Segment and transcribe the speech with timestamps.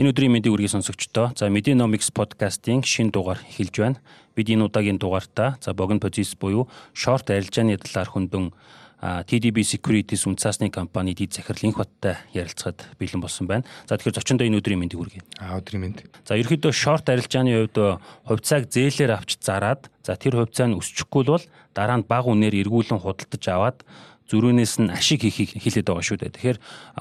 [0.00, 1.36] Энэ өдрийн мэндийг үргэлж сонсогчдоо.
[1.36, 4.00] За Medinomics podcast-ийн шинэ дугаар эхэлж байна.
[4.32, 8.48] Бид энэ удаагийн дугаартаа за богино позиц буюу short арилжааны талаар хөндөн
[9.28, 13.68] TDB Securities үнцаасны компани дид захирал инх баттай ярилцахад бэлэн болсон байна.
[13.84, 15.22] За тэгэхээр зочиндоо энэ өдрийн мэндийг хүргэе.
[15.36, 16.08] Аа өдрийн мэнд.
[16.24, 21.44] За ерөөхдөө short арилжааны хувьд хувьцааг зээлээр авч зараад за тэр хувьцаа нь өсчихгүй бол
[21.76, 23.78] дараа нь бага үнээр эргүүлэн худалдаж аваад
[24.30, 26.34] зөрүүнээс нь ашиг хийхийг хэлээд байгаа шүү дээ.
[26.38, 26.58] Тэгэхээр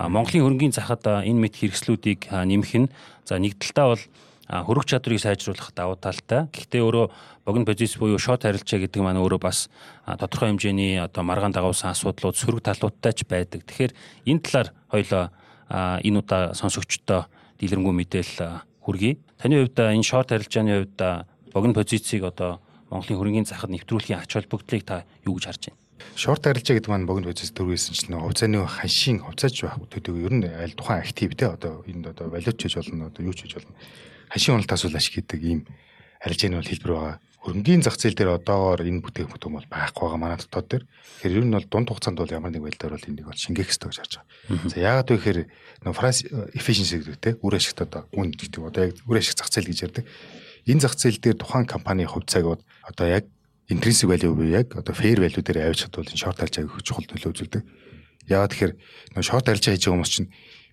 [0.10, 2.90] Монголын хөрөнгөний захад энэ мэт хэрэгслүүдийг нэмэх нь
[3.24, 4.04] за нэг талтаа бол
[4.50, 6.50] хөрөх чадрыг сайжруулах давуу талтай.
[6.50, 7.06] Гэхдээ өөрөө
[7.46, 9.70] богино позиц буюу шот харилцаа гэдэг маань өөрөө бас
[10.06, 13.62] тодорхой хэмжээний одоо маргаан дагуулсан асуудлууд сөрөг талуудтай ч байдаг.
[13.70, 13.94] Тэгэхээр
[14.26, 15.24] энэ талаар хоёлоо
[16.02, 17.30] энэ удаа сонсогчдоо
[17.62, 19.22] дэлгэрэнгүй мэдээлэл хүргэе.
[19.38, 21.00] Таны хувьд энэ шот харилцааны хувьд
[21.54, 22.58] богино позицийг одоо
[22.90, 25.89] Монголын хөрөнгөний захад нэвтрүүлэхийн ач холбогдлыг та юу гэж харж байна?
[26.16, 30.46] Шорт арилжаа гэдэг маань богино бодис дөрвөөсөн чинь хувьцааны ханшийн хувьцааж байх төдөг ер нь
[30.46, 33.74] аль тухайн актив те одоо энд одоо валют хийж болно одоо юу хийж болно
[34.30, 35.62] ханшийн уналтаас бол ашиг гэдэг ийм
[36.22, 37.18] арилжааны бол хэлбэр байгаа.
[37.40, 40.84] Хөрөнгөний зах зээл дээр одоогоор энэ бүтээгдэхүүн бол байхгүй байгаа манай дотоод дээр.
[41.24, 43.88] Тэгэхээр ер нь бол дунд хугацаанд бол ямар нэг байдлаар бол энийг бол шингээх хэрэгтэй
[43.90, 44.68] гэж харж байгаа.
[44.68, 45.40] За яагаад вэ гэхээр
[45.88, 46.18] нөө Франц
[46.52, 49.80] efficiency гэдэг те үр ашигт одоо үн гэдэг одоо яг үр ашиг зах зээл гэж
[49.88, 50.04] ярьдаг.
[50.68, 53.24] Энэ зах зээл дээр тухайн компани хувьцааг одоо яг
[53.70, 57.06] intrinsic value буюу яг одоо fair value дээр авч чадвал энэ short арилжаа их чухал
[57.06, 57.64] төлөө үзүүлдэг.
[58.26, 58.74] Яагаад тэгэхээр
[59.14, 60.30] нөө short арилжаа хийж байгаа хүмүүс чинь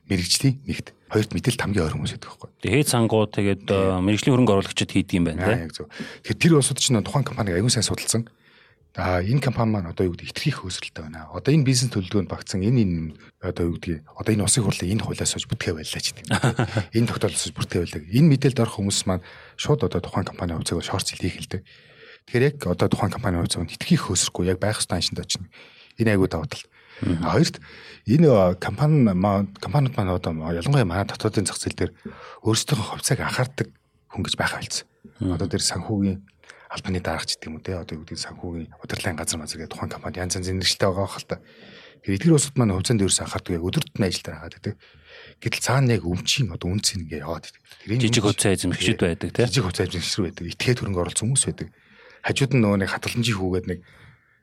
[0.09, 2.51] мэрэгжлийн нэгт хоёрт мэдээл хамгийн ойр хүмүүс байдаг байхгүй.
[2.65, 3.65] Тэгээд сангууд тэгээд
[4.01, 5.91] мэрэгжлийн хөрөнгө оруулагчид хийдэг юм байна тийм.
[6.25, 8.25] Тэгэхээр тэр улсууд чинь тухайн компаниг аягүй сайн судалсан.
[8.97, 11.29] А энэ компани маань одоо юу гэдэг итгэх хөөсрэлтэй байна.
[11.29, 12.97] Одоо энэ бизнес төлөвлөгөөнд багцсан энэ энэ
[13.45, 16.33] одоо юу гэдэг одоо энэ усын хурлын энэ хуулиас сууж бүтгээ байлаа ч гэдэг.
[16.97, 18.01] Энэ тогтоолсож бүтгээ байлаа.
[18.09, 19.27] Энэ мэдээлэлд орох хүмүүс маань
[19.61, 21.61] шууд одоо тухайн компани хувьцааг зэл хийх хэлдэг.
[22.27, 25.47] Тэгэхээр яг одоо тухайн компани хувьд зөвхөн итгэхийг хөөсөхгүй яг байх ёстой аншинд очно.
[25.95, 26.67] Энэ айгуу даваа тал.
[27.23, 27.63] Хоёрт
[28.03, 29.07] энэ компани
[29.63, 31.93] компаниуд маань одоо ялангуяа манай дотоодын зах зээл дээр
[32.43, 33.71] өөрсдийнхөө хувьцааг анхаардаг
[34.11, 34.91] хүн гэж байх байлцсан.
[35.23, 36.19] Одоо тэр санхүүгийн
[36.67, 39.95] албаны дарагч гэдэг юм уу те одоо юу гэдэг санхүүгийн удирдлагын газар мазар гэдэг тухайн
[39.95, 41.39] компани янз янзын нэршилтэй байгаа хэл та.
[42.03, 44.75] Тэр эдгэр улсууд маань хувьцаанд ерөөс анхаардаг яг өдөрт нь ажилдаа хагаад гэдэг.
[45.47, 47.55] Гэтэл цаана яг өмчийн одоо үнц ингээ яваад
[47.87, 49.47] жижиг хувьцаа эзэмшигчд байдаг те.
[49.47, 50.45] Жижиг хувьцаа эзэмшигчд байдаг.
[50.51, 51.69] Итгээд хөрөнгө оруулсан хүмүүс байдаг
[52.27, 53.79] хажууд нь нөгөө нэг хатгаланжийн хүүгээд нэг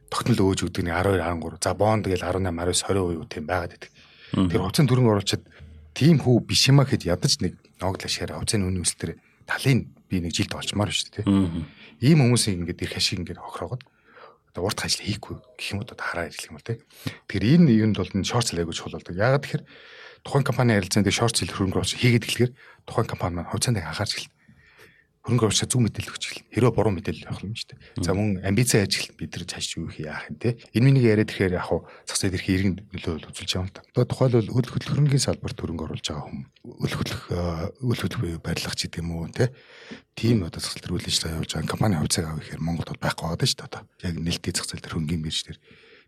[0.08, 3.92] тогтнол өөж өгдөг нэг 12 13 за бонд тэгэл 18 19 20% тийм байгаад байдаг.
[4.34, 5.44] Тэр хувьцаанд төрөнгө оруулчид
[5.92, 9.12] тийм хүү биш юма гэхэд ядаж нэг ноогл ашигаараа хувьцааны үнэ өсөлтөр
[9.50, 11.28] талын би нэг жилд олчмаар шүү дээ.
[12.08, 13.84] Ийм хүмүүсийг ингээд ирэх ашиг ингээд хохроогод
[14.54, 16.78] одоо урт ажил хийхгүй гэх юм уу одоо хараа ирэх юм бол тий.
[17.28, 19.18] Тэгэхээр энэ юунд бол энэ шорт зэл айгууч хул болдог.
[19.18, 19.64] Яагаад тэгэхээр
[20.24, 22.52] тухайн компани ярилцсан дээр шорт зэл хөрөнгө оруулалт хийгээд эхлэхээр
[22.86, 24.43] тухайн компани маань хувьцаанд анхаарч эхэлнэ
[25.24, 26.52] хөрөнгө оруулагчаа зөв мэдээлэл өгч эхэлнэ.
[26.52, 28.04] Хэрвээ буруу мэдээлэл авах юм шүү дээ.
[28.04, 30.60] За мөн амбиц яаж эхэлнэ бид нар цааш юу хийх яах юм те.
[30.76, 33.88] Энэ миний яриад ирэхээр яг хуу зах зээл эрхийг иргэн нөлөөлөл үзүүлж байгаа юм да.
[33.96, 37.24] Одоо тухайлбал үл хөдлөх хөрөнгөний салбарт хөрөнгө оруулж байгаа хүм үл хөдлөх
[37.88, 39.56] үл хөдлөх барилгач гэдэг юм уу те.
[40.12, 43.04] Тим одоо зах зээл төр үйл ажиллагаа явуулж байгаа компани хувьцааг авах гэхээр Монголд бол
[43.08, 43.82] байхгүй байгаа шүү дээ одоо.
[44.04, 45.60] Яг нэлтийн зах зээл төр хөрөнгөний бирж дээр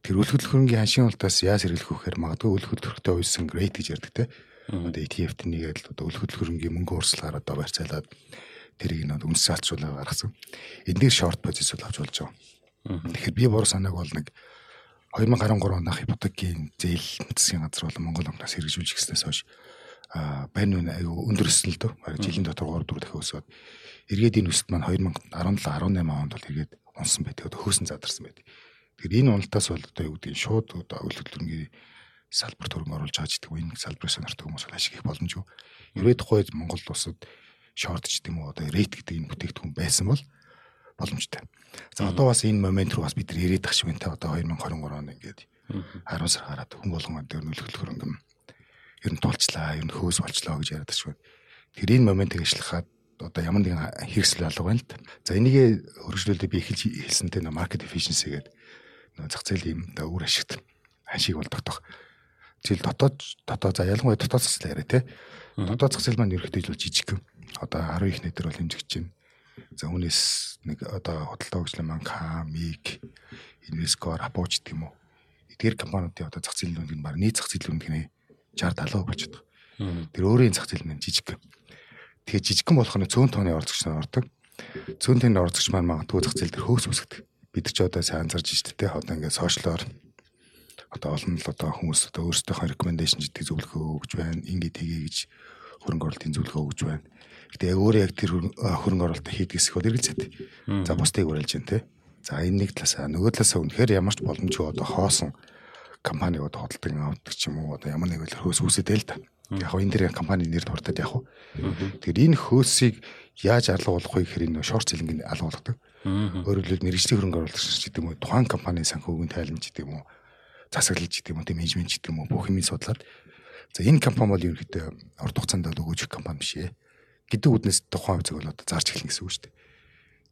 [0.03, 3.79] тэр үл хөдлөх хөрөнгөний ханшийн ултаас яаж хэрэглэх вэ гэхээр магадгүй үл хөдлөхтэй уйсан рейт
[3.79, 4.23] гэж ярьдаг те.
[4.69, 8.05] Одоо ETF-т нэгээд одоо үл хөдлөх хөрөнгөний мөнгө урсгалаар одоо барьцаалаад
[8.79, 10.35] тэрийг нэг үнс салцруулаа гаргасан.
[10.85, 12.33] Эндээр шорт позиц бол авч болж байгаа.
[13.13, 14.29] Тэгэхээр би бор санааг бол нэг
[15.15, 19.47] 2013 онд ипотекийн зээл засгийн газар болон Монгол банкнаас хэрэгжүүлж гиснээс хойш
[20.13, 23.45] а байн үн аюу өндөр өсөлтөө жилийн дотор 3 4 дахин өсөд
[24.11, 27.57] эргээд энэ өсөлт маань 2017 18 онд бол эргээд унсан байдаг.
[27.57, 28.45] Хөөсөн задарсан байдаг.
[29.01, 31.67] Тэгэхээр энэ уналтаас бол одоо юу гэдэг шууд одоо өвлөлтөрнгийн
[32.31, 35.43] салбар төрөнгө оруулж байгаа гэдэг энэ салбарын сонирхдаг хүмүүс бол ашиг их боломжгүй.
[35.99, 37.19] Ерөөд тухай Монгол улсад
[37.75, 40.21] шорт ч гэдэм үү одоо рейт гэдэг энэ бүтээгдэхүүн байсан бол
[40.97, 41.43] боломжтой.
[41.93, 44.95] За одоо бас энэ момент руу бас бид нар ирээд ах шиг те одоо 2023
[44.95, 45.39] он ингээд
[46.07, 48.07] 10 сар гараад хүн болгон дээр нөлөөлөх хөрөнгө
[49.05, 51.13] ер нь тулчлаа, ер нь хөөс болчлоо гэж яриад шүү.
[51.75, 52.87] Тэр энэ моментыг ажиллахад
[53.19, 54.95] одоо ямар нэгэн хэрэгсэл алга байна л та.
[55.27, 58.53] За энийг хөргөжлөлөө би эхэлж хэлсэнтэй нөө market efficiency гэдэг
[59.19, 60.63] нөө зах зээлийн юм да үр ашигт
[61.03, 61.83] ханшиг бол тогтоох.
[62.63, 64.99] Жишээл дотоод дотоод за ялангуяа дотоод зах зээл яриа те.
[65.55, 67.21] Дотоод зах зээл маань ерөөхдөө л жижиг юм
[67.61, 69.11] одоо 10 их нэдэр бол хэмжигч байна.
[69.75, 70.19] За үүнээс
[70.67, 72.85] нэг одоо худалдаа хөгжлийн банк, ХАМИК,
[73.71, 74.93] Инвескор, Апоч гэх юм уу.
[75.55, 78.11] Эдгээр компаниудын одоо зах зээлийн үнэ баг нийт зах зээлийн үнэ
[78.55, 79.43] 60 70% болчиход
[79.79, 80.11] байгаа.
[80.15, 81.35] Тэр өөрийн зах зээл нь жижиг.
[82.27, 84.23] Тэгээ жижигхэн болох нь цөөн тооны орцогч нар ордог.
[84.99, 87.27] Цөөн тооны орцогч маань магадгүй зах зээл дээр хөөс үсгдэг.
[87.51, 89.83] Бид ч одоо сайн анзарч штэ тэ одоо ингээд сошиалор
[90.95, 94.39] одоо олон л одоо хүмүүс одоо өөрсдийнхөө рекомендашн гэдэг зөвлөгөө өгж байна.
[94.47, 95.17] Ингээд хийгээ гэж
[95.83, 97.03] хөрөнгө оруулалтын зөвлөгөө өгж байна.
[97.55, 100.21] Гэтэ яг өөрөө яг тэр хөрөнгө оруулалт хийдэг хэсэг бол эргэлзээд.
[100.83, 101.77] За бусдыг уриалж байна те.
[102.19, 105.31] За энэ нэг талаасаа нөгөө талаасаа үнэхээр ямар ч боломжгүй одоо хоосон
[106.03, 109.15] компаниг одоо хөдөлдөг авдаг ч юм уу одоо ямар нэг байдлаар хөөс үүсэдэй л та.
[109.55, 111.15] Яг энэ дэр компани нэр дуртад яг.
[111.55, 112.99] Тэгэхээр энэ хөөсийг
[113.39, 115.75] яаж алга болох вэ гэхээр энэ шорт селинг алга болгодог.
[116.03, 120.05] Өөрөөр хэлбэл мэрэгжлийн хөрөнгө оруулагч гэдэг юм уу тухайн компанийн санхүүгийн тайланч гэдэг юм уу
[120.75, 122.99] засаглалч гэдэг юм уу менежмент гэдэг юм уу бүх юмыг судлаад
[123.73, 124.85] за энэ компани бол ерөнхийдөө
[125.23, 126.69] урт хугацаанд бол өгөөж компани биш ээ
[127.29, 129.53] гэдэг үднэс тухайн үзэг бол одоо зарж эхлэх гэсэн үг шүү дээ.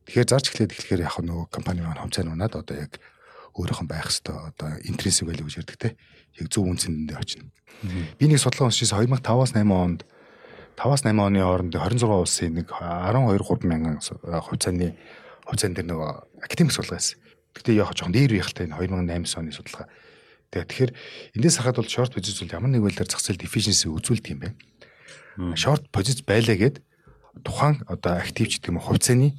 [0.03, 2.99] Тэгэхээр зарж эхлээд эхлэхээр яг нөгөө компани маань хомцоо нунаад одоо яг
[3.53, 5.89] өөрөөхөн байх хэвээр одоо интринсик value гэж ярьдаг те.
[6.37, 7.49] Яг зөв үнцэндээ очино.
[8.17, 10.01] Би нэг судалгаа уншижсэн 2005-аас 8 онд
[10.75, 14.97] 5-аас 8 оны хооронд 26 улсын нэг 12 3 мянган хувьцааны
[15.45, 16.11] хувьцаан дээр нөгөө
[16.41, 17.19] академик судалгаа байсан.
[17.53, 19.87] Гэтэ яг жоохон дээр үеийнхтэй 2008 оны судалгаа.
[20.53, 20.91] Тэгэхээр
[21.37, 24.57] эндээс харахад бол short position ямар нэг байдлаар зах зээл deficiency үзүүлдэг юм байна.
[25.55, 26.75] Short position байлаа гэд
[27.41, 29.33] тухайн одоо активч гэдэг юм хувьцааны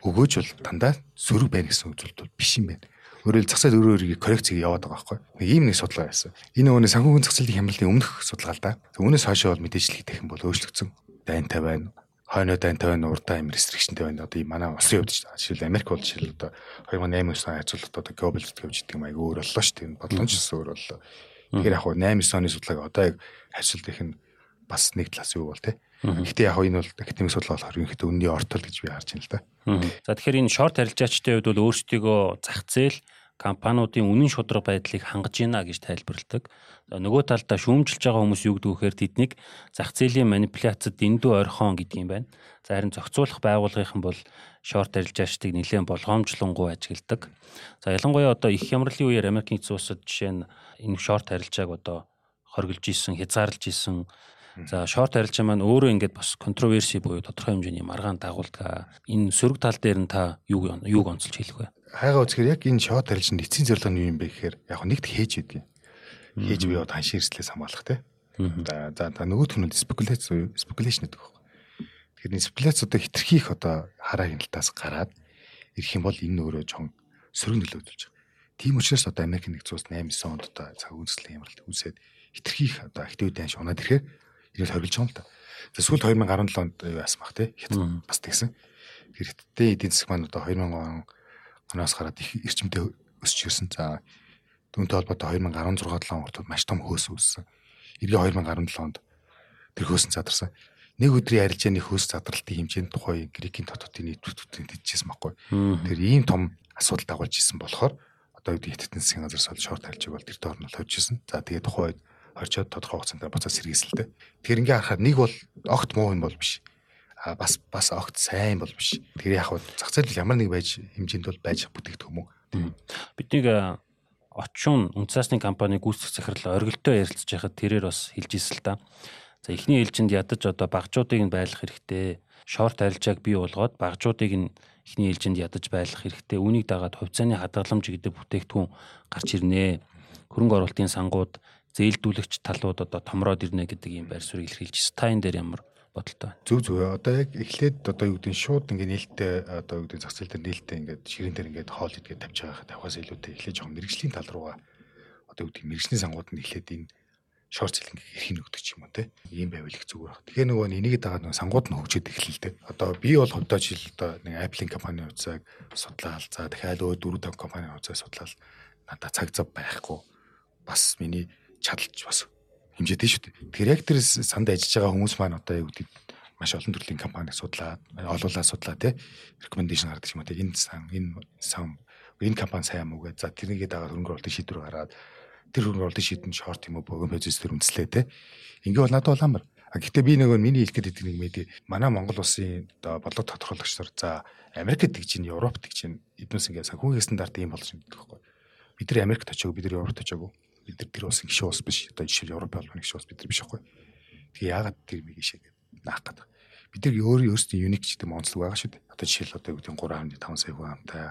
[0.00, 2.88] өгөөж бол дандаа сөрөг байна гэсэн үзүүлэлт бол биш юм байна.
[3.20, 5.18] Өөрөөр зах зээл өөрөө өөрийгөө коррекцийг яваад байгаа байхгүй.
[5.44, 6.32] Нэг ийм нэг судалгаа байсан.
[6.56, 8.72] Энэ нөгөө санхүүгийн зах зээлийн хямралын өмнөх судалгаа л да.
[8.96, 10.88] Үүнээс хойш бол мэдээж л их юм бол өөрчлөгдсөн.
[11.28, 11.92] Дайнтай байна.
[12.24, 14.24] Хойно дайнтай байна, урдаа им рестрикшнтэй байна.
[14.24, 16.50] Одоо манай улсын хувьд жишээл Америк бол жишээл одоо
[16.88, 20.00] 2008 оны хайцуулалт одоо глобал гэвч гэдэг юм айгүй өөр боллоо шүү дээ.
[20.00, 20.98] Бодломжсон өөр боллоо.
[21.50, 23.16] Тэгэхээр яг 8 оны судалгааг одоо яг
[23.52, 24.14] хайцуулт их нь
[24.70, 28.30] бас нэг талаас юу бол тээ Гэхдээ яг энэ бол академик судалгаа болохоор ерөнхийдөө үнний
[28.32, 29.38] ортол гэж би харж байна л да.
[30.08, 32.98] За тэгэхээр энэ шорт арилжаачдын хувьд бол өөрсдийгөө зах зээл
[33.36, 36.48] компаниудын үнэн шудраг байдлыг хангаж гинэ гэж тайлбарладаг.
[36.88, 39.32] Нөгөө талдаа шүүмжилж байгаа хүмүүс юу гэдэг вэхээр тэднийг
[39.76, 42.28] зах зээлийн манипуляцад дэндүү орхон гэдэг юм байна.
[42.64, 44.16] За харин зохицуулах байгууллагын бол
[44.64, 47.32] шорт арилжаачдыг нэлээд болгоомжлонгуй ажигладаг.
[47.80, 50.48] За ялангуяа одоо их хямралын үеэр Америкийн эзэн улсад жишээ нь
[50.84, 52.08] энэ шорт арилжааг одоо
[52.44, 54.04] хоригдж исэн, хязгаарлаж исэн
[54.68, 58.90] За шорт арилжаа маань өөрөө ингээд бас контроверси буюу тодорхой хэмжээний маргаан дагуулдаг.
[59.06, 61.66] Энэ сөрөг тал дээр нь та юу юуг онцолж хэлэх вэ?
[61.94, 65.06] Хайгаа үзэхээр яг энэ шорт арилжаанд эцсийн зорилго нь юу юм бэ гэхээр яг нэгт
[65.06, 65.64] хээж байдгийг.
[66.36, 68.02] Хээж буюу ханшийн эрслээс хамгаалах те.
[68.38, 71.40] За за нөгөөх нь спекуляц спекуляшн гэдэг байна.
[72.20, 75.10] Тэгэхээр спекуляц одоо хитрхи их одоо хараа хяналтаас гараад
[75.76, 76.92] ирэх юм бол энэ өөрөө чон
[77.32, 78.20] сөрөг нөлөө үзүүлж байгаа.
[78.60, 81.96] Тийм учраас одоо Америк нэгдсэн улс 8 9 онд одоо цаг үндэслэл ямралт үүсээд
[82.36, 84.04] хитрхи их одоо актив дан шунаад ирэхээр
[84.56, 85.24] Ирээд хоригдж байгаа юм л та.
[85.76, 87.54] За сүүл 2017 онд яасан бах те.
[87.54, 88.50] Хятад бас тэгсэн.
[89.14, 91.06] Тэр хятадын эдийн засаг маань одоо 2000
[91.74, 92.90] оноос гараад их эрчимтэй
[93.22, 93.70] өсч ирсэн.
[93.70, 94.02] За
[94.74, 97.44] түүнтэй холбоотой 2016 7 онд маш том хөөс үүссэн.
[98.02, 98.96] Эргээ 2017 онд
[99.78, 100.50] тэр хөөс задарсан.
[100.98, 105.32] Нэг өдрийн арилжааны хөөс задралтын хэмжээнд тухай Грекийн дотоодын нийтвүүдийн дижсэн байхгүй.
[105.88, 107.96] Тэр ийм том асуудал дагуулж исэн болохоор
[108.36, 111.16] одоо үүдийн хятадын засгийн газар сол шорт харилжиг бол тэр доор нь хожиж исэн.
[111.24, 112.00] За тэгээд тухайн үед
[112.34, 114.06] орчоод тодорхой хугацаанд буцаад сэргийсэлтэй.
[114.44, 115.34] Тэгэхээр ингээ харахад нэг бол
[115.66, 116.62] огт муу юм бол биш.
[117.20, 118.98] А бас бас огт сайн бол биш.
[119.18, 122.28] Тэгэхээр яг хав зах зээл ямар нэг байж хэмжээнд бол байж бүтээгдэх юм уу?
[123.16, 123.46] Биднийг
[124.30, 128.74] очун үндэсний компани гүйцэтгэх захирал оргилдоо ярилцж байхад тэрээр бас хэлж ирсэн л да.
[129.42, 132.20] За эхний ээлжинд ядаж одоо багжуудыг нь байлгах хэрэгтэй.
[132.46, 134.52] Шорт арилжааг бий болгоод багжуудыг нь
[134.86, 136.38] эхний ээлжинд ядаж байлгах хэрэгтэй.
[136.38, 138.68] Үүнийг дагаад хувьцааны хадгаламж гэдэг бүтээгдэхүүн
[139.10, 139.80] гарч ирнэ.
[140.30, 141.40] Хөрөнгө оруулалтын сангууд
[141.76, 145.62] зээлдүүлэгч талууд одоо томроод ирнэ гэдэг ийм байр суурийг илэрхийлж стайн дээр ямар
[145.94, 146.34] бодолтой.
[146.46, 146.78] Зүг зүг.
[147.02, 150.32] Одоо яг эхлээд одоо юу гэдэг нь шууд ингээ нээлттэй одоо юу гэдэг зах зээл
[150.34, 154.14] дээр нээлттэй ингээд ширэн дээр ингээд хоол идгээд тавьж байгаа тавхаас илүүтэй эхлээд жоохон мэрэгжлийн
[154.14, 154.56] тал руугаа
[155.26, 156.86] одоо юу гэдэг мэрэгжлийн сангууд нь эхлээд энэ
[157.50, 160.22] шорт зэлэн эрхийн өгдөг ч юм уу те ийм байвал их зүгээр баг.
[160.22, 162.52] Тэгэхээр нөгөө энийг дагаад нөгөө сангууд нь хөгжөөд эхэллээ.
[162.70, 165.42] Одоо би бол хувьдаа жил одоо нэг Apple-ийн компани хувьцааг
[165.74, 166.22] судлаал.
[166.30, 168.34] За дахиад өө 4 5 компани хувьцааг судлаал.
[168.86, 169.98] Надаа цаг зав байхгүй.
[170.62, 171.26] Бас миний
[171.60, 172.26] чадалж бас
[172.80, 173.34] хэмжээтэй шүү дээ.
[173.52, 175.86] Тэгэхээр яг тэр санд ажиллаж байгаа хүмүүс маань одоо юу гэдэг
[176.40, 178.96] маш олон төрлийн компаниг судлаад, олуулаад судлаа тий.
[179.44, 180.40] Recommendation гаргадаг юм тий.
[180.40, 181.76] Энэ сан, энэ сан,
[182.16, 183.20] энэ компани сайн юм уу гэж.
[183.20, 184.90] За тэрнийгээ дагаад хөрөнгө оруулалтын шийдвэр гаргаад
[185.52, 188.04] тэр хөрөнгө оруулалтын шийдвэр шорт юм уу богино позиц төр үндэслээ тий.
[188.64, 189.44] Ингээ бол надад бол амар.
[189.70, 191.36] А гэхдээ би нөгөө миний хэлэх гэдэг нэг мэд
[191.68, 194.24] манай Монгол улсын одоо бодлого тодорхойлогч нар за
[194.56, 198.18] Америкт гэж чинь Европт гэж чинь эднээс ингээ санхүүгийн стандарт ийм болж байгаа байхгүй.
[198.82, 200.34] Бид нар Америкт очиагүй бид нар Европт очиагүй
[200.70, 201.78] бид нар тэр улсын гишүүн улс биш.
[201.90, 203.60] Одоо жишээ Европ албаны гишүүн улс бид нар биш байхгүй.
[204.38, 206.26] Тэгээ яагаад тэр мийг ишээ гэдэг наах гэдэг.
[206.70, 208.82] Бид нар өөрөө өөрсдийн юник гэдэг онцлог байгаа шүү дээ.
[208.94, 211.04] Одоо жишээл одоо юу гэдэг 3.5 сая хүн амтай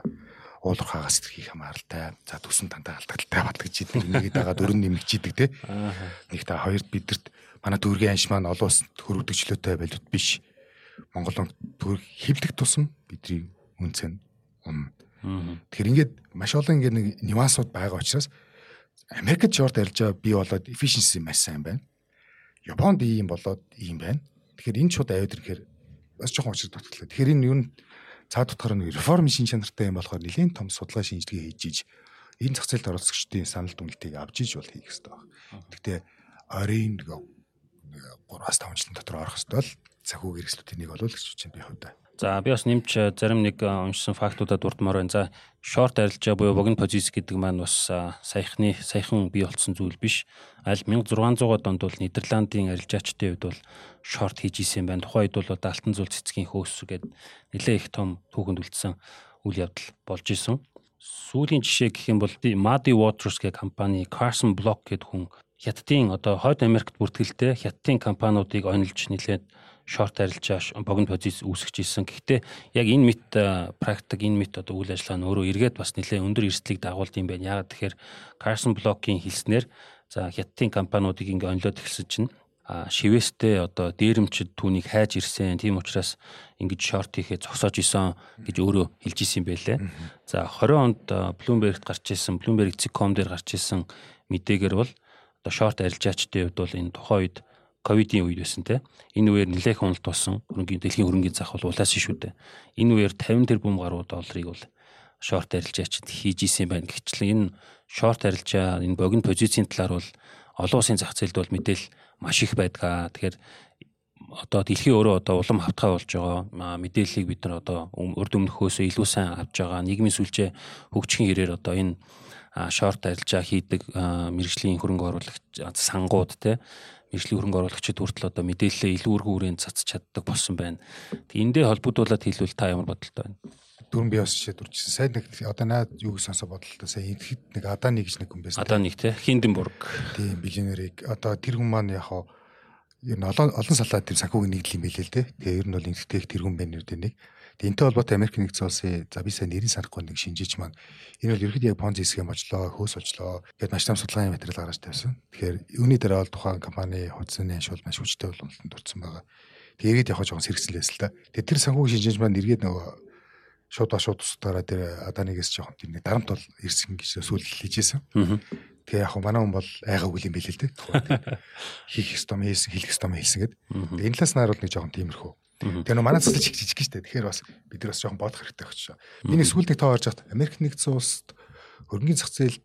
[0.61, 5.33] уулуур хагас сэтгэхийг хамааралтай за төсөн тантаа алдагдaltaй батгаж идэг нэгэд байгаа дөрөв нэмэгч идэг
[5.35, 5.45] те
[6.31, 7.31] нэг та хоёрд бидэрт
[7.63, 10.43] манай дүүргийн анш маань олон улсад хөрвдөгчлөөтэй байлууд биш
[11.15, 11.47] Монгол
[11.79, 13.47] төр хөвлөх тусам бидний
[13.79, 14.19] үнцэн
[14.67, 14.91] унна
[15.71, 18.27] тэгэхээр ингээд маш олон ингээд нэг нюансууд байгаа учраас
[19.09, 21.81] Америкт шорт арилжаа бий болоод efficiency маш сайн байна.
[22.65, 24.19] Японд ийм болоод ийм байна.
[24.59, 25.61] Тэгэхээр энэ шууд аваад ирэхээр
[26.19, 27.07] бас жоохон учир дутглаа.
[27.07, 27.57] Тэгэхээр энэ юу
[28.29, 31.77] цаад утгаар нэг реформ шин чанартай юм болохоор нэлийн том судалгаа шинжилгээ хийж иж
[32.37, 35.25] энэ зах зээлд оролцогчдын санал дүгнэлтийг авч иж бол хийх хэрэгтэй байна.
[35.73, 35.97] Гэхдээ
[36.53, 37.09] оройн нэг
[38.29, 39.71] 3-аас 5 жилийн дотор орох хэвэл
[40.05, 41.93] захиуг хэрэгслүүдийн нэг болов л гэж бодож байна би хувьдаа.
[42.19, 45.07] За би бас нэмж э, зарим нэг э, уншсан фактуудад дурдмаар байна.
[45.07, 45.31] За
[45.63, 50.27] шорт арилжаа буюу богино позиц гэдэг маань бас э, саяхны саяхан бий болсон зүйл биш.
[50.67, 53.59] Аль 1600-аад онд бол Нидерландын арилжаачдын хувьд бол
[54.03, 55.07] шорт хийж исэн байна.
[55.07, 57.07] Тухайн үед бол алтан зул цэцгийн хөөс гэдэг
[57.55, 58.99] нэлээ их том түүхэнд үлдсэн
[59.47, 60.59] үйл явдал болж исэн.
[60.99, 66.35] Сүүлийн жишээ гэх юм бол Muddy Waters гэх компани Carson Block гэдэг хүн Хятадын одоо
[66.35, 69.47] Хойд Америкт бүртгэлтэй Хятадын компаниудыг онилж нэлээд
[69.89, 72.05] шорт арилжаа богино позиц үүсгэж ирсэн.
[72.05, 72.39] Гэхдээ
[72.77, 73.25] яг энэ мэт
[73.81, 77.25] практик энэ мэт одоо үйл ажиллагаа нь өөрөө эргээд бас нэлээд өндөр эрсдлийг дагуулд юм
[77.25, 77.57] байна.
[77.57, 77.95] Яагаад тэгэхээр
[78.37, 79.65] Carson Block-ийн хэлснээр
[80.13, 82.29] за хятадын компаниудыг ингээ онлоод эхэлсэн чинь
[82.69, 85.57] шивэстэй одоо дээрэмчд түүнийг хайж ирсэн.
[85.57, 86.21] Тийм учраас
[86.61, 88.13] ингэж шорт хийхээ зогсоож исэн
[88.45, 89.81] гэж өөрөө хэлж исэн байлээ.
[90.29, 91.01] За 20 онд
[91.41, 93.89] Bloomberg-т гарч ирсэн, Bloomberg.com дээр гарч ирсэн
[94.29, 94.91] мэдээгээр бол
[95.41, 97.37] одоо шорт арилжаачдын хувьд бол энэ тухайн үед
[97.89, 98.85] ковидын үед байсан те.
[99.17, 100.45] Энэ үеэр нэлээх уналт болсон.
[100.45, 102.33] Хөрөнгөний дэлхийн хөрөнгөний зах бол улаасан шүү дээ.
[102.77, 104.63] Энэ үеэр 50 тэрбум гаруй долларыг бол
[105.17, 106.85] шорт арилжаачд хийж исэн байна.
[106.85, 107.45] Гэвчлэн энэ
[107.89, 110.09] шорт арилжаа энэ богино позицийн талаар бол
[110.61, 111.89] олон улсын зах зээлд бол мэдээл
[112.21, 113.09] маш их байдгаа.
[113.09, 113.35] Тэгэхээр
[114.29, 119.07] одоо дэлхийн өөрөө одоо улам хавтгай болж байгаа мэдээллийг бид нар одоо урд өмнөхөөсөө илүү
[119.09, 119.81] сайн авч байгаа.
[119.81, 120.53] Нийгмийн сүлжээ
[120.93, 121.97] хөгжихийн хэрээр одоо энэ
[122.69, 126.59] шорт арилжаа хийдэг мэрэгжлийн хөрөнгө оруулагч сангууд те
[127.09, 130.77] мэржлийн хөрөнгө оруулагчид хүртэл одоо мэдээлэлээ илүү өргөн хүрээнд цацж чаддаг болсон байна.
[131.25, 133.37] Тэг эндээ холбогдуулаад хэлвэл та ямар бодолтой байна?
[133.89, 134.93] Дөрөн би бас шийдвэрчсэн.
[134.93, 136.85] Сайн нэг одоо наад юу гэж сонсоо бодлоо.
[136.85, 138.61] Сайн ихэд нэг Аданы гэж нэг хүн байсан.
[138.61, 139.89] Аданыг те Хинденбург.
[140.13, 142.29] Тийм биллионерийг одоо тэр хүн маань яг хаа
[143.01, 145.25] ер нь олон олон салаад тэр санхүүг нэгдэл юм билээ л те.
[145.41, 147.13] Тэгээ ер нь бол ингэдэг тэр хүн байна үү нэг.
[147.59, 150.71] Энэтэй холбоотой Америк нэгдсэн улсын за би сайн нэрийн санахгүй нэг шинжиж маань
[151.19, 154.79] энэ бол ерөөд яг понзи схем очлоо, хөөс очлоо гэдээ маш том судалгааны материал гаргаж
[154.79, 155.19] тавьсан.
[155.35, 159.23] Тэгэхээр үүний дараа бол тухайн компани худасны ашуул маш хүчтэй боломжтой дурдсан байгаа.
[159.75, 161.11] Тэгээ эргээд явах жоохон сэргцэлээс л та.
[161.35, 162.87] Тэгээ тэр санхүүгийн шинжиж маань эргээд нөгөө
[163.75, 167.99] шууд шууд тусдаараа тэр аданигээс жоохон тэр нэг дарамт бол ирсэн гэж сүүл хийжсэн.
[168.87, 170.71] Тэгээ яг манай хүн бол айгаагүй юм билээ л дээ.
[171.91, 173.53] Хийх ёстой юм хийсэн, хэлэх ёстой юм хэлсэн гэд.
[173.99, 177.03] Энэ талаас нь харуул нэг жоохон тиймэрхүү Тэгээ нөө манай цэцэл жижиг штэ.
[177.03, 178.95] Тэгэхээр бас бид нар бас жоохон бодох хэрэгтэй багч.
[179.27, 181.35] Миний сүүлдээ тоо орж хат Америк нэгдсэн улсад
[181.91, 182.63] хөрөнгөний зах зээл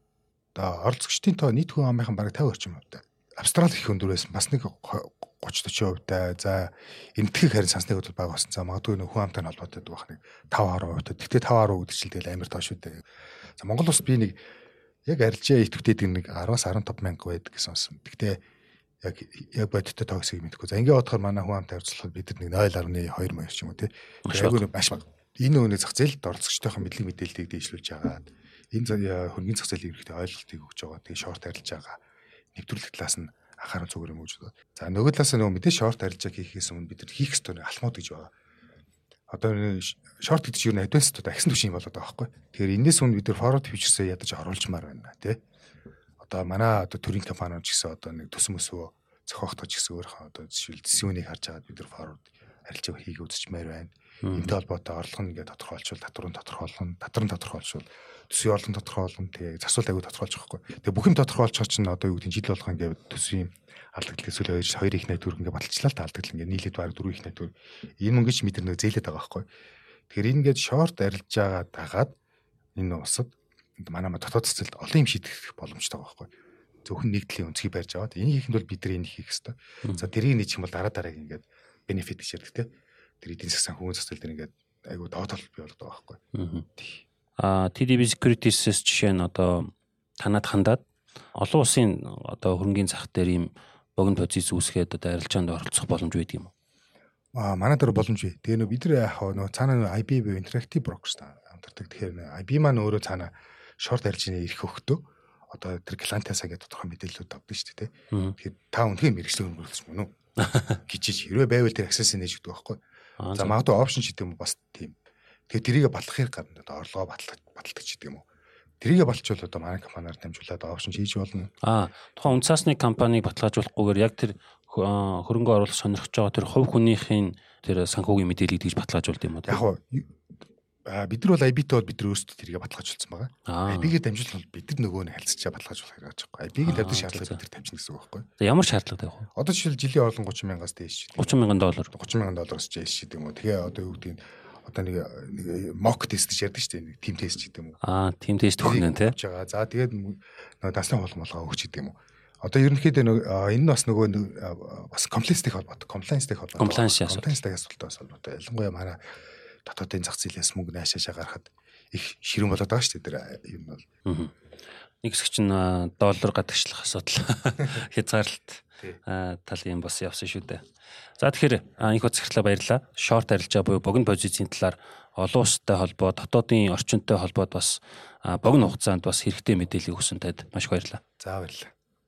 [0.55, 3.03] оролцогчдын тоо нийт хүн амынхан бараг 50 орчим хувьтай.
[3.35, 4.31] Австрали их өндөр байсан.
[4.31, 5.11] Бас нэг 30
[5.43, 6.39] 40 хувьтай.
[6.39, 6.71] За
[7.19, 8.55] энэтхэг харин сансныг бол бага болсон.
[8.55, 10.21] За магадгүй нөх хүн амтай нь холбоотой байх нэг
[10.55, 11.15] 5 10 хувьтай.
[11.19, 13.03] Тэгтээ 5 10 гэдэг чинь тэгэл амар тоо шүү дээ.
[13.59, 14.31] За Монгол улс би нэг
[15.11, 17.99] яг арилжаа идэвхтэй нэг 10-аас 15 мянга байдаг гэсэн сонсон.
[18.07, 18.39] Тэгтээ
[19.05, 19.17] яг
[19.53, 20.69] яг бодиттой тогсыг мэдхгүй.
[20.69, 23.93] За ингээ бодохоор манай хүн амт харьцуулахад бид нар 0.2 маяг ч юм уу тий.
[24.25, 25.05] Айгүй маш бага.
[25.37, 28.25] Энэ өнөө зах зээлд оролцогчтойхон мэдлэг мэдээллийг дэвшлүүлж байгаа.
[28.73, 31.05] Энэ хөргийн зах зээлийн хэрэгтэй ойлголтыг өгж байгаа.
[31.05, 31.97] Тэгээ шорт арилж байгаа.
[32.57, 33.29] Нэвтрүүлэх талаас нь
[33.61, 34.35] анхаарал зүгээр юм уу гэж.
[34.79, 37.99] За нөгөө талаас нь нөгөө мэдээ шорт арилжаа хийхээс өмнө бид нар хийх ёстой алхмууд
[37.99, 38.31] гэж байгаа.
[39.35, 39.51] Одоо
[40.23, 42.29] шорт гэдэг чинь юу нэ адванс одоо агсан түвшин болоод байгаа байхгүй.
[42.55, 45.43] Тэгэхээр энэс өмнө бид нар forward futures-ээ ядаж оруулжмаар байна тий
[46.35, 48.91] одоо манай одоо төрийн компаниуд ч гэсэн одоо нэг төс мөсөө
[49.31, 52.25] зохиогдож гэсэн өөрийнхөө одоо жишээл зэсүүнийг харж агаад бид нар форвард
[52.67, 53.91] харилцааг хийгээ үзчихмээр байна.
[54.25, 57.87] Энтэй холбоотой орлого нь ингээд тодорхойлчвал татварын тодорхойлно, татрын тодорхойлчвал
[58.31, 60.61] төсвийн орлон тодорхойлно, тэгээ засвал аягүй тодорхойлж байгаа хгүй.
[60.81, 63.49] Тэгээ бүх юм тодорхойлцоо чинь одоо юу гэдэг жил болгоо ингээд төсвийн
[63.95, 67.53] алдагдал эсвэл хоёр их найдвар ингээд баталчлаа та алдагдал ингээд нийлээд баг дөрөв их найдвар
[68.01, 69.45] энэ мөнгө ч мэдэр нэг зээлээд байгаа хгүй.
[70.09, 72.11] Тэгэхээр ингээд шорт арилж байгаа дагаад
[72.81, 73.29] энэ усад
[73.91, 76.29] манай ма дотоод цэцэлд олон юм шийдэх боломжтой байгаа байхгүй.
[76.85, 79.55] Зөвхөн нэгдлийн өнцгийг барьж аваад энийг хийхэд бол бид нар энийг хийх хэрэгтэй.
[79.97, 81.45] За тэрийг нэг юм бол дараа дарааг ингээд
[81.89, 82.65] бенефит гэж ярьдаг те.
[83.21, 84.55] Тэр эдийн засгийн хүн цэцэл дээр ингээд
[84.93, 86.17] айгу тоотол бий болдог байхгүй.
[87.41, 89.73] Аа TDB Securities-с жишээ нь одоо
[90.21, 90.83] танад хандаад
[91.35, 93.45] олон улсын одоо хөрөнгөний зах дээр ийм
[93.97, 96.55] богино позиц үүсгээд одоо арилжаанд оролцох боломж байдаг юм уу?
[97.35, 98.39] Аа манай дээр боломж бий.
[98.39, 101.87] Тэгээ нөө бид нар яг нөө цаана IB буюу Interactive Brokers хамтардаг.
[101.91, 103.35] Тэгэхээр IB маань өөрөө цаана
[103.77, 104.99] шорт арилжааны эрх өгтөө
[105.55, 107.91] одоо тэр клиентаасаа гэдэг тодорхой мэдээллүүд авдаг шүү дээ.
[108.11, 110.09] Тэгэхээр та үнхээр мэрэгчлэг хөнгөлөгч мөн үү?
[110.91, 112.77] Гिचиж хэрвээ байвал тэр access нээж өгдөг байхгүй.
[113.39, 114.99] За магадгүй option ч гэдэг юм бас тийм.
[115.47, 118.27] Тэгэхээр тэрийг батлахыг гарна одоо орлогоо батлах баталдаг ч гэдэг юм уу.
[118.83, 121.47] Тэрийгэ болчвол одоо манай компаниар дамжуулаад option хийж болно.
[121.63, 121.87] Аа
[122.19, 124.35] тухайн үнцаасны компанийг баталгаажуулахгүйгээр яг тэр
[124.75, 127.23] хөрөнгө оруулах сонирхож байгаа тэр хувь хүнийхээ
[127.63, 129.47] тэр санхүүгийн мэдээллийг тэгж баталгаажуулд юм уу?
[129.47, 129.63] Яг
[130.85, 133.29] бид нар бол IB-тэй бол бид нар өөрсдөө тэргээ баталгаажуулсан байгаа.
[133.81, 136.49] IB-гээ дамжуулах бол бид нар нөгөө нь харилцаа баталгаажуулах хэрэгтэй гэж байгаа.
[136.53, 138.45] IB-гээ тавьдаг шаардлага бид нар тавьчихна гэсэн үг байхгүй юу?
[138.45, 139.29] Ямар шаардлага тавих вэ?
[139.33, 140.97] Одоо жишээл жилийн орлон 30 мянгаас дээш.
[141.17, 141.87] 30 мянган доллар.
[141.89, 143.33] 30 мянган доллараас дээш гэдэг юм уу.
[143.33, 144.21] Тэгээ одоо юу гэдэг нь
[144.69, 144.97] одоо нэг
[145.33, 146.85] нэг мок тест гэж ярьдаг шүү дээ.
[146.85, 147.81] Нэг тим тест гэдэг юм уу.
[147.81, 149.09] Аа, тим тест өгнө тий.
[149.49, 152.01] За тэгээд нөгөө дасны холмолгоо өгч гэдэг юм уу.
[152.45, 156.61] Одоо ерөнхийдөө энэ нь бас нөгөө бас комплекстэй холбоотой, комплайнстэй холбоотой.
[156.61, 158.37] Комплайнстэй бас холбоотой.
[158.37, 158.97] Ялангуяа манай
[159.65, 161.51] дотоодын зах зээлээс мөнгө наашаашаа гаргахад
[161.93, 163.41] их ширүүн болоод байгаа шүү дээ.
[163.43, 163.83] Тэр юм бол.
[165.05, 165.53] Нэг хэсэг чинь
[166.01, 167.21] доллар гадагшлах асуудал
[167.95, 168.51] хязгаарлалт
[169.45, 170.61] талын бас явсан шүү дээ.
[171.21, 172.81] За тэгэхээр анх удаа баярлалаа.
[172.97, 174.77] Шорт арилжаа буюу богино позицийн талаар
[175.15, 177.81] олон улстай холбоо, дотоодын орчинтой холбоод бас
[178.43, 181.03] богино хугацаанд бас хэрэгтэй мэдээлэл өгсөн танд маш их баярлалаа.
[181.23, 181.74] За баярлалаа.